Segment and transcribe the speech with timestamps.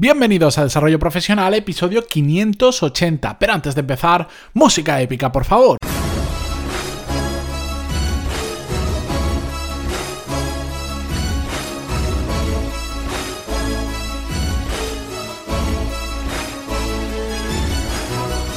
[0.00, 3.36] Bienvenidos a Desarrollo Profesional, episodio 580.
[3.36, 5.76] Pero antes de empezar, música épica, por favor.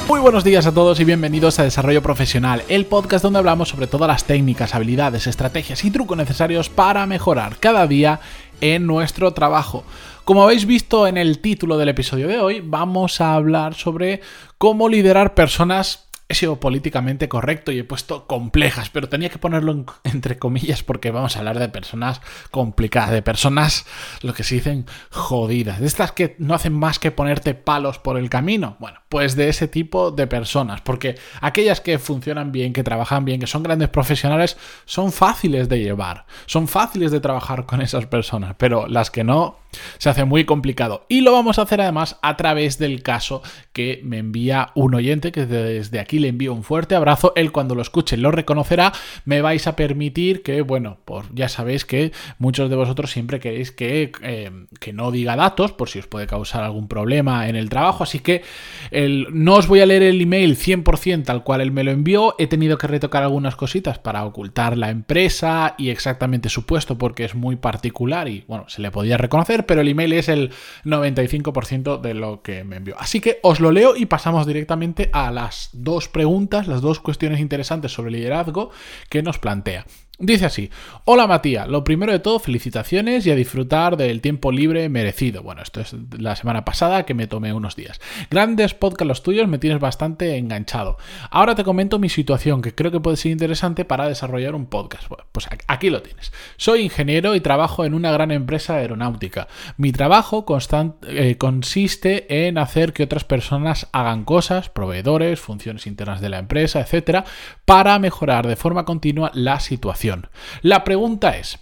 [0.08, 3.88] Muy buenos días a todos y bienvenidos a Desarrollo Profesional, el podcast donde hablamos sobre
[3.88, 8.20] todas las técnicas, habilidades, estrategias y trucos necesarios para mejorar cada día
[8.62, 9.84] en nuestro trabajo.
[10.24, 14.22] Como habéis visto en el título del episodio de hoy, vamos a hablar sobre
[14.58, 19.86] cómo liderar personas he sido políticamente correcto y he puesto complejas, pero tenía que ponerlo
[20.04, 23.86] entre comillas porque vamos a hablar de personas complicadas, de personas,
[24.22, 28.18] lo que se dicen, jodidas, de estas que no hacen más que ponerte palos por
[28.18, 28.78] el camino.
[28.80, 33.40] Bueno, pues de ese tipo de personas, porque aquellas que funcionan bien, que trabajan bien,
[33.40, 38.56] que son grandes profesionales, son fáciles de llevar, son fáciles de trabajar con esas personas,
[38.58, 39.61] pero las que no,
[39.98, 41.06] se hace muy complicado.
[41.10, 43.42] Y lo vamos a hacer además a través del caso
[43.74, 47.34] que me envía un oyente, que desde aquí le envío un fuerte abrazo.
[47.36, 48.94] Él cuando lo escuche lo reconocerá.
[49.26, 53.72] Me vais a permitir que, bueno, pues ya sabéis que muchos de vosotros siempre queréis
[53.72, 57.70] que, eh, que no diga datos, por si os puede causar algún problema en el
[57.70, 58.04] trabajo.
[58.04, 58.44] Así que
[58.92, 62.36] el, no os voy a leer el email 100% tal cual él me lo envió.
[62.38, 67.26] He tenido que retocar algunas cositas para ocultar la empresa y exactamente su puesto porque
[67.26, 70.52] es muy particular y, bueno, se le podía reconocer pero el email es el
[70.86, 72.96] 95% de lo que me envió.
[73.00, 77.40] Así que os lo leo y pasamos directamente a las dos preguntas, las dos cuestiones
[77.40, 78.72] interesantes sobre liderazgo
[79.10, 79.86] que nos plantea.
[80.24, 80.70] Dice así,
[81.06, 85.42] hola Matías, lo primero de todo, felicitaciones y a disfrutar del tiempo libre merecido.
[85.42, 88.00] Bueno, esto es la semana pasada que me tomé unos días.
[88.30, 90.98] Grandes podcasts los tuyos, me tienes bastante enganchado.
[91.32, 95.06] Ahora te comento mi situación que creo que puede ser interesante para desarrollar un podcast.
[95.32, 96.32] Pues aquí lo tienes.
[96.56, 99.48] Soy ingeniero y trabajo en una gran empresa aeronáutica.
[99.78, 100.46] Mi trabajo
[101.08, 106.80] eh, consiste en hacer que otras personas hagan cosas, proveedores, funciones internas de la empresa,
[106.80, 107.26] etcétera,
[107.66, 110.11] para mejorar de forma continua la situación.
[110.62, 111.60] La pregunta es,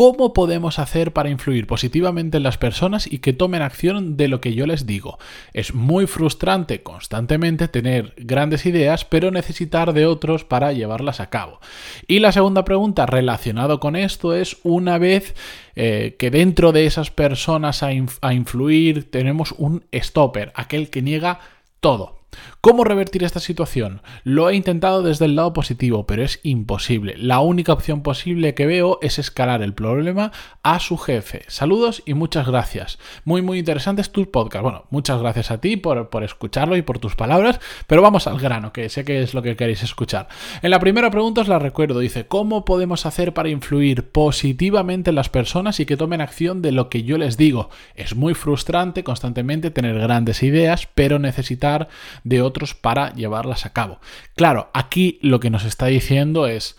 [0.00, 4.40] ¿Cómo podemos hacer para influir positivamente en las personas y que tomen acción de lo
[4.40, 5.18] que yo les digo?
[5.52, 11.60] Es muy frustrante constantemente tener grandes ideas, pero necesitar de otros para llevarlas a cabo.
[12.06, 15.34] Y la segunda pregunta relacionada con esto es, una vez
[15.76, 21.40] eh, que dentro de esas personas a influir tenemos un stopper, aquel que niega
[21.80, 22.19] todo.
[22.60, 24.02] ¿Cómo revertir esta situación?
[24.22, 27.14] Lo he intentado desde el lado positivo, pero es imposible.
[27.16, 30.32] La única opción posible que veo es escalar el problema
[30.62, 31.42] a su jefe.
[31.48, 32.98] Saludos y muchas gracias.
[33.24, 34.62] Muy, muy interesantes tus podcast.
[34.62, 38.38] Bueno, muchas gracias a ti por, por escucharlo y por tus palabras, pero vamos al
[38.38, 40.28] grano, que sé que es lo que queréis escuchar.
[40.62, 45.16] En la primera pregunta os la recuerdo, dice, ¿cómo podemos hacer para influir positivamente en
[45.16, 47.70] las personas y que tomen acción de lo que yo les digo?
[47.94, 51.88] Es muy frustrante constantemente tener grandes ideas, pero necesitar
[52.24, 54.00] de otros para llevarlas a cabo.
[54.36, 56.76] Claro, aquí lo que nos está diciendo es,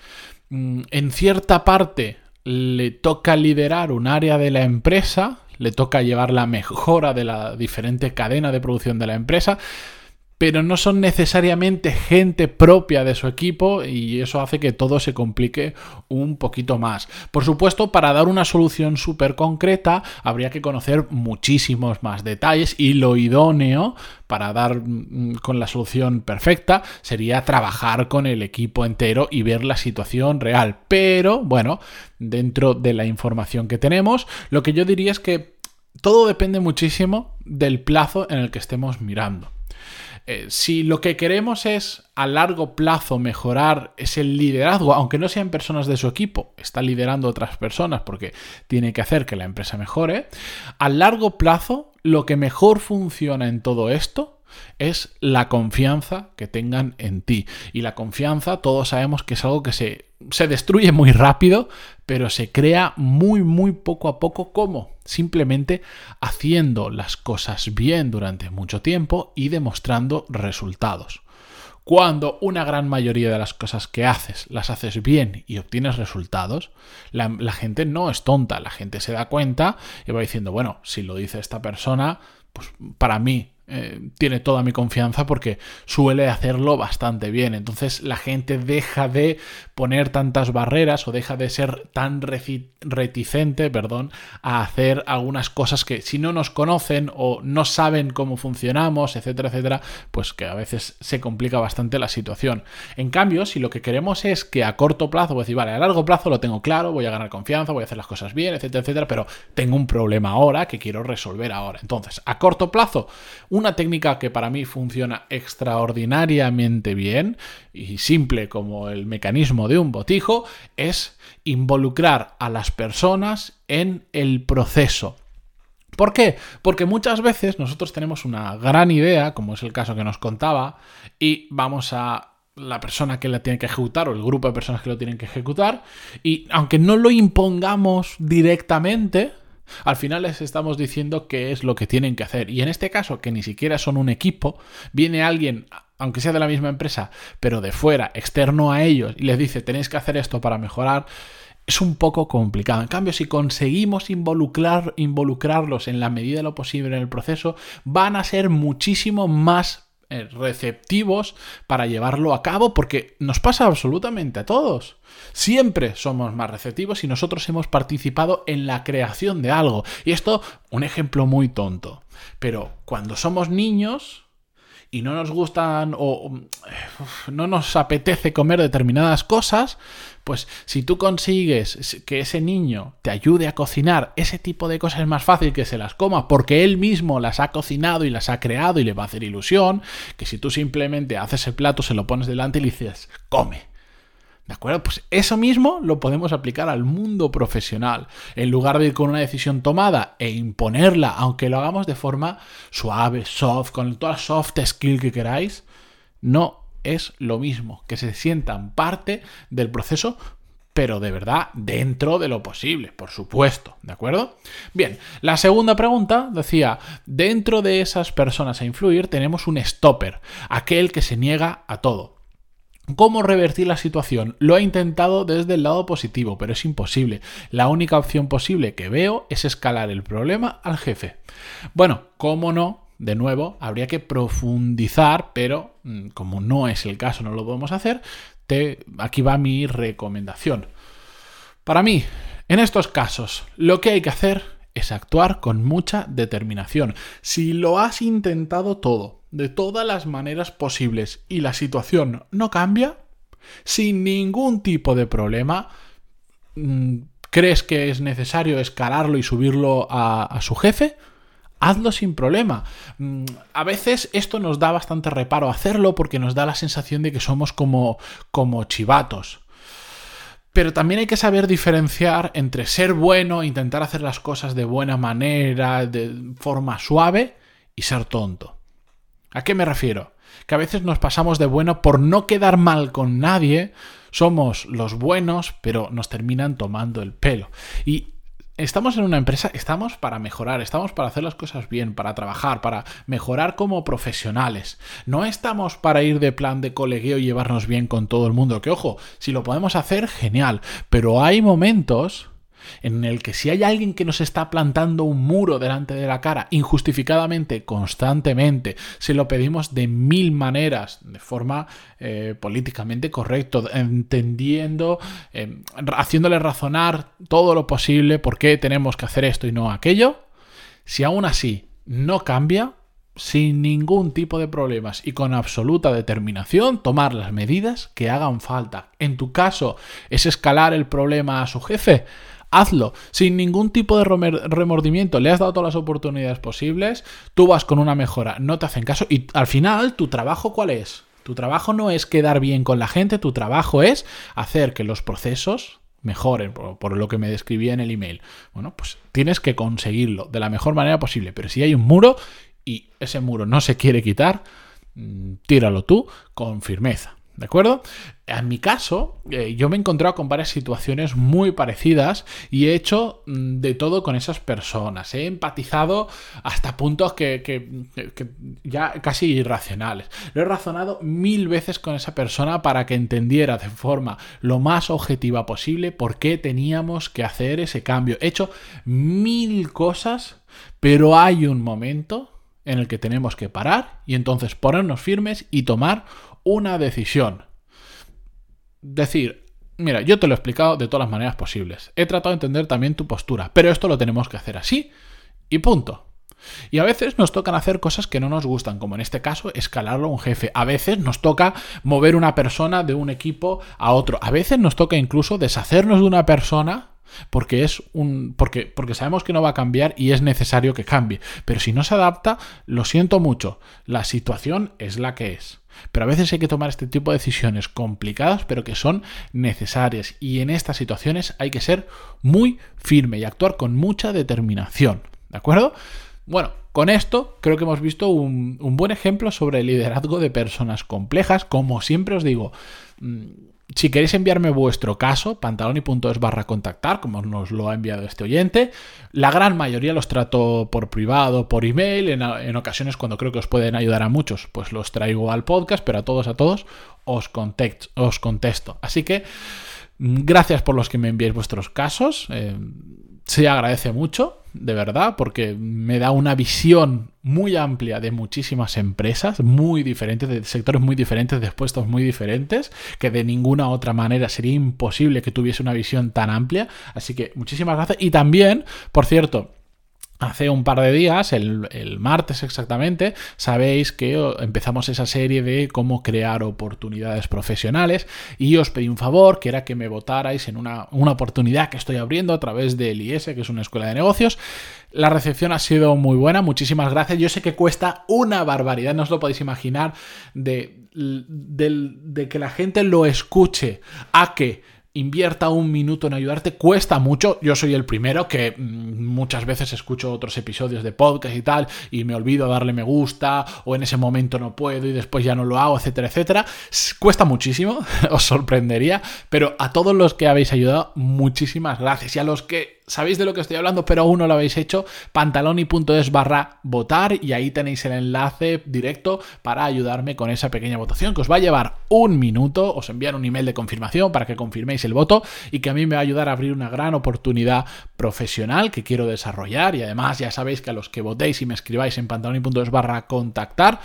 [0.49, 6.31] mm, en cierta parte le toca liderar un área de la empresa, le toca llevar
[6.31, 9.59] la mejora de la diferente cadena de producción de la empresa,
[10.41, 15.13] pero no son necesariamente gente propia de su equipo y eso hace que todo se
[15.13, 15.75] complique
[16.07, 17.07] un poquito más.
[17.29, 22.95] Por supuesto, para dar una solución súper concreta habría que conocer muchísimos más detalles y
[22.95, 23.93] lo idóneo
[24.25, 29.63] para dar mm, con la solución perfecta sería trabajar con el equipo entero y ver
[29.63, 30.79] la situación real.
[30.87, 31.79] Pero bueno,
[32.17, 35.53] dentro de la información que tenemos, lo que yo diría es que
[36.01, 39.51] todo depende muchísimo del plazo en el que estemos mirando.
[40.27, 45.49] Eh, si lo que queremos es a largo plazo mejorar ese liderazgo, aunque no sean
[45.49, 48.33] personas de su equipo, está liderando otras personas porque
[48.67, 50.27] tiene que hacer que la empresa mejore,
[50.77, 54.40] a largo plazo lo que mejor funciona en todo esto
[54.79, 57.45] es la confianza que tengan en ti.
[57.73, 61.69] Y la confianza, todos sabemos que es algo que se, se destruye muy rápido,
[62.05, 64.53] pero se crea muy, muy poco a poco.
[64.53, 64.91] ¿Cómo?
[65.05, 65.81] Simplemente
[66.19, 71.21] haciendo las cosas bien durante mucho tiempo y demostrando resultados.
[71.83, 76.71] Cuando una gran mayoría de las cosas que haces las haces bien y obtienes resultados,
[77.11, 80.79] la, la, gente no es tonta, la gente se da cuenta y va diciendo, bueno,
[80.83, 82.19] si lo dice esta persona,
[82.53, 87.55] pues para mí eh, tiene toda mi confianza porque suele hacerlo bastante bien.
[87.55, 89.37] Entonces la gente deja de
[89.75, 96.01] poner tantas barreras o deja de ser tan reticente, perdón, a hacer algunas cosas que
[96.01, 99.81] si no nos conocen o no saben cómo funcionamos, etcétera, etcétera,
[100.11, 102.63] pues que a veces se complica bastante la situación.
[102.97, 105.79] En cambio, si lo que queremos es que a corto plazo, pues decir, vale, a
[105.79, 108.53] largo plazo lo tengo claro, voy a ganar confianza, voy a hacer las cosas bien,
[108.53, 111.79] etcétera, etcétera, pero tengo un problema ahora que quiero resolver ahora.
[111.81, 113.07] Entonces, a corto plazo,
[113.61, 117.37] una técnica que para mí funciona extraordinariamente bien
[117.73, 120.45] y simple como el mecanismo de un botijo
[120.77, 125.15] es involucrar a las personas en el proceso.
[125.95, 126.37] ¿Por qué?
[126.61, 130.77] Porque muchas veces nosotros tenemos una gran idea, como es el caso que nos contaba,
[131.19, 134.81] y vamos a la persona que la tiene que ejecutar o el grupo de personas
[134.81, 135.83] que lo tienen que ejecutar,
[136.23, 139.33] y aunque no lo impongamos directamente,
[139.83, 142.49] al final les estamos diciendo qué es lo que tienen que hacer.
[142.49, 144.57] Y en este caso, que ni siquiera son un equipo,
[144.93, 145.65] viene alguien,
[145.97, 149.61] aunque sea de la misma empresa, pero de fuera, externo a ellos, y les dice,
[149.61, 151.05] tenéis que hacer esto para mejorar,
[151.65, 152.81] es un poco complicado.
[152.81, 157.55] En cambio, si conseguimos involucrar, involucrarlos en la medida de lo posible en el proceso,
[157.83, 159.90] van a ser muchísimo más
[160.31, 161.35] receptivos
[161.67, 164.97] para llevarlo a cabo porque nos pasa absolutamente a todos.
[165.33, 169.83] Siempre somos más receptivos si nosotros hemos participado en la creación de algo.
[170.05, 172.03] Y esto, un ejemplo muy tonto.
[172.39, 174.25] Pero cuando somos niños,
[174.93, 176.41] y no nos gustan o
[177.31, 179.77] no nos apetece comer determinadas cosas,
[180.25, 184.99] pues si tú consigues que ese niño te ayude a cocinar ese tipo de cosas
[184.99, 188.27] es más fácil que se las coma porque él mismo las ha cocinado y las
[188.27, 189.81] ha creado y le va a hacer ilusión,
[190.17, 193.70] que si tú simplemente haces el plato, se lo pones delante y le dices, come.
[194.51, 194.83] ¿De acuerdo?
[194.83, 198.07] Pues eso mismo lo podemos aplicar al mundo profesional.
[198.35, 202.37] En lugar de ir con una decisión tomada e imponerla, aunque lo hagamos de forma
[202.69, 205.63] suave, soft, con toda la soft skill que queráis,
[206.19, 207.85] no es lo mismo.
[207.87, 209.21] Que se sientan parte
[209.51, 210.17] del proceso
[210.73, 214.37] pero de verdad dentro de lo posible, por supuesto, ¿de acuerdo?
[214.73, 220.91] Bien, la segunda pregunta decía, dentro de esas personas a influir tenemos un stopper, aquel
[220.91, 222.20] que se niega a todo.
[222.95, 224.35] ¿Cómo revertir la situación?
[224.39, 227.21] Lo he intentado desde el lado positivo, pero es imposible.
[227.49, 231.17] La única opción posible que veo es escalar el problema al jefe.
[231.73, 232.87] Bueno, ¿cómo no?
[232.97, 237.71] De nuevo, habría que profundizar, pero mm, como no es el caso, no lo podemos
[237.71, 238.01] hacer,
[238.45, 240.67] te, aquí va mi recomendación.
[241.63, 242.03] Para mí,
[242.47, 246.95] en estos casos, lo que hay que hacer es actuar con mucha determinación.
[247.21, 252.97] Si lo has intentado todo, de todas las maneras posibles y la situación no cambia,
[253.63, 255.69] sin ningún tipo de problema,
[256.55, 256.97] mm,
[257.29, 260.97] crees que es necesario escalarlo y subirlo a, su jefe,
[261.59, 262.63] hazlo sin problema.
[262.97, 267.11] Mm, a veces esto nos da bastante reparo hacerlo porque nos da la sensación de
[267.11, 267.97] que somos como,
[268.31, 269.40] como chivatos.
[270.53, 274.97] Pero también hay que saber diferenciar entre ser bueno, intentar hacer las cosas de buena
[274.97, 277.37] manera, de forma suave,
[277.75, 278.57] y ser tonto.
[279.31, 280.13] ¿A qué me refiero?
[280.45, 283.73] Que a veces nos pasamos de bueno por no quedar mal con nadie,
[284.11, 287.49] somos los buenos, pero nos terminan tomando el pelo.
[288.57, 292.61] Estamos en una empresa, estamos para mejorar, estamos para hacer las cosas bien, para trabajar,
[292.61, 294.79] para mejorar como profesionales.
[295.05, 298.61] No estamos para ir de plan de colegueo y llevarnos bien con todo el mundo,
[298.61, 302.30] que ojo, si lo podemos hacer, genial, pero hay momentos
[302.81, 306.21] en el que si hay alguien que nos está plantando un muro delante de la
[306.21, 311.67] cara injustificadamente, constantemente, se lo pedimos de mil maneras, de forma
[311.99, 314.99] eh, políticamente correcto, entendiendo,
[315.33, 315.61] eh,
[315.95, 320.19] haciéndole razonar todo lo posible por qué tenemos que hacer esto y no aquello,
[320.85, 322.73] si aún así no cambia,
[323.15, 328.89] sin ningún tipo de problemas y con absoluta determinación tomar las medidas que hagan falta.
[328.99, 329.75] En tu caso
[330.09, 332.05] es escalar el problema a su jefe
[332.51, 335.19] hazlo sin ningún tipo de remordimiento.
[335.19, 337.03] Le has dado todas las oportunidades posibles,
[337.33, 340.69] tú vas con una mejora, no te hacen caso y al final, ¿tu trabajo cuál
[340.69, 341.03] es?
[341.23, 344.05] Tu trabajo no es quedar bien con la gente, tu trabajo es
[344.35, 348.21] hacer que los procesos mejoren, por, lo que me describía en el email.
[348.53, 352.15] Bueno, pues tienes que conseguirlo de la mejor manera posible, pero si hay un muro
[352.65, 354.43] y ese muro no se quiere quitar,
[354.95, 357.15] mm, tíralo tú con firmeza.
[357.35, 357.81] ¿De acuerdo?
[358.27, 362.75] En mi caso, eh, yo me he encontrado con varias situaciones muy parecidas y he
[362.75, 365.13] hecho mm, de todo con esas personas.
[365.13, 366.07] He empatizado
[366.43, 367.41] hasta puntos que,
[368.63, 370.09] ya casi irracionales.
[370.33, 374.89] Lo he razonado mil veces con esa persona para que entendiera de forma lo más
[374.89, 378.17] objetiva posible por qué teníamos que hacer ese cambio.
[378.21, 378.49] He hecho
[378.85, 380.37] mil cosas,
[380.79, 382.30] pero hay un momento
[382.65, 386.05] en el que tenemos que parar y entonces ponernos firmes y tomar
[386.43, 387.45] una decisión.
[388.81, 389.45] Decir,
[389.77, 391.91] mira, yo te lo he explicado de todas las maneras posibles.
[391.95, 394.91] He tratado de entender también tu postura, pero esto lo tenemos que hacer así
[395.49, 396.07] y punto.
[396.71, 399.51] Y a veces nos tocan hacer cosas que no nos gustan, como en este caso
[399.53, 400.51] escalarlo a un jefe.
[400.55, 401.53] A veces nos toca
[401.83, 404.17] mover una persona de un equipo a otro.
[404.21, 406.90] A veces nos toca incluso deshacernos de una persona
[407.29, 410.85] porque es un porque porque sabemos que no va a cambiar y es necesario que
[410.85, 415.59] cambie, pero si no se adapta, lo siento mucho, la situación es la que es.
[415.91, 420.15] Pero a veces hay que tomar este tipo de decisiones complicadas, pero que son necesarias
[420.19, 421.87] y en estas situaciones hay que ser
[422.21, 425.73] muy firme y actuar con mucha determinación, ¿de acuerdo?
[426.25, 430.83] Bueno, con esto creo que hemos visto un, buen ejemplo sobre el liderazgo de personas
[430.83, 431.43] complejas.
[431.43, 432.53] Como siempre os digo,
[432.99, 433.25] mm,
[433.75, 438.71] si queréis enviarme vuestro caso, pantaloni.es barra contactar, como nos lo ha enviado este oyente.
[439.11, 443.47] La gran mayoría los trato por privado, por email, en, ocasiones cuando creo que os
[443.47, 446.65] pueden ayudar a muchos, pues los traigo al podcast, pero a todos, a todos,
[447.05, 448.77] os, contesto.
[448.81, 449.23] Así que,
[449.99, 452.27] mm, gracias por los que me enviéis vuestros casos.
[452.29, 452.55] Eh,
[453.31, 459.39] se agradece mucho, de verdad, porque me da una visión muy amplia de muchísimas empresas,
[459.39, 464.27] muy diferentes, de sectores muy diferentes, de puestos muy diferentes, que de ninguna otra manera
[464.27, 466.67] sería imposible que tuviese una visión tan amplia.
[466.93, 467.99] Así que muchísimas gracias.
[468.01, 469.51] Y también, por cierto,
[470.21, 476.03] Hace un par de días, el, martes exactamente, sabéis que empezamos esa serie de cómo
[476.03, 478.05] crear oportunidades profesionales
[478.37, 481.77] y os pedí un favor, que era que me votarais en una, una oportunidad que
[481.77, 484.37] estoy abriendo a través del IES, que es una escuela de negocios.
[484.91, 487.17] La recepción ha sido muy buena, muchísimas gracias.
[487.17, 489.95] Yo sé que cuesta una barbaridad, no os lo podéis imaginar,
[490.35, 494.61] de, de que la gente lo escuche a que
[494.93, 497.39] invierta un minuto en ayudarte cuesta mucho.
[497.41, 501.67] Yo soy el primero que mm, muchas veces escucho otros episodios de podcast y tal
[501.91, 505.35] y me olvido darle me gusta o en ese momento no puedo y después ya
[505.35, 506.45] no lo hago, etcétera, etcétera.
[506.99, 507.79] Cuesta muchísimo,
[508.09, 512.80] os sorprendería, pero a todos los que habéis ayudado, muchísimas gracias y a los que
[512.91, 517.23] sabéis de lo que estoy hablando, pero aún no lo habéis hecho, pantaloni.es barra votar
[517.23, 521.37] y ahí tenéis el enlace directo para ayudarme con esa pequeña votación que os va
[521.37, 525.23] a llevar un minuto, os enviar un email de confirmación para que confirméis el voto
[525.51, 528.83] y que a mí me va a ayudar a abrir una gran oportunidad profesional que
[528.83, 532.07] quiero desarrollar y además ya sabéis que a los que votéis y me escribáis en
[532.07, 533.79] pantaloni.es barra contactar,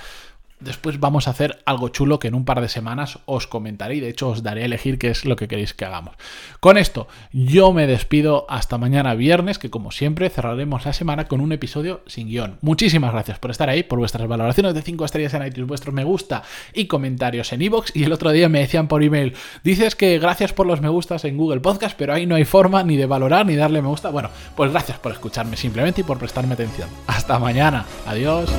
[0.58, 4.00] Después vamos a hacer algo chulo que en un par de semanas os comentaré y
[4.00, 6.14] de hecho os daré a elegir qué es lo que queréis que hagamos.
[6.60, 11.42] Con esto yo me despido hasta mañana viernes que como siempre cerraremos la semana con
[11.42, 12.56] un episodio sin guion.
[12.62, 16.04] Muchísimas gracias por estar ahí, por vuestras valoraciones de 5 estrellas en iTunes, vuestros me
[16.04, 20.18] gusta y comentarios en iVoox y el otro día me decían por email, dices que
[20.18, 23.06] gracias por los me gustas en Google Podcast pero ahí no hay forma ni de
[23.06, 24.08] valorar ni darle me gusta.
[24.08, 26.88] Bueno, pues gracias por escucharme simplemente y por prestarme atención.
[27.06, 27.84] Hasta mañana.
[28.06, 28.50] Adiós.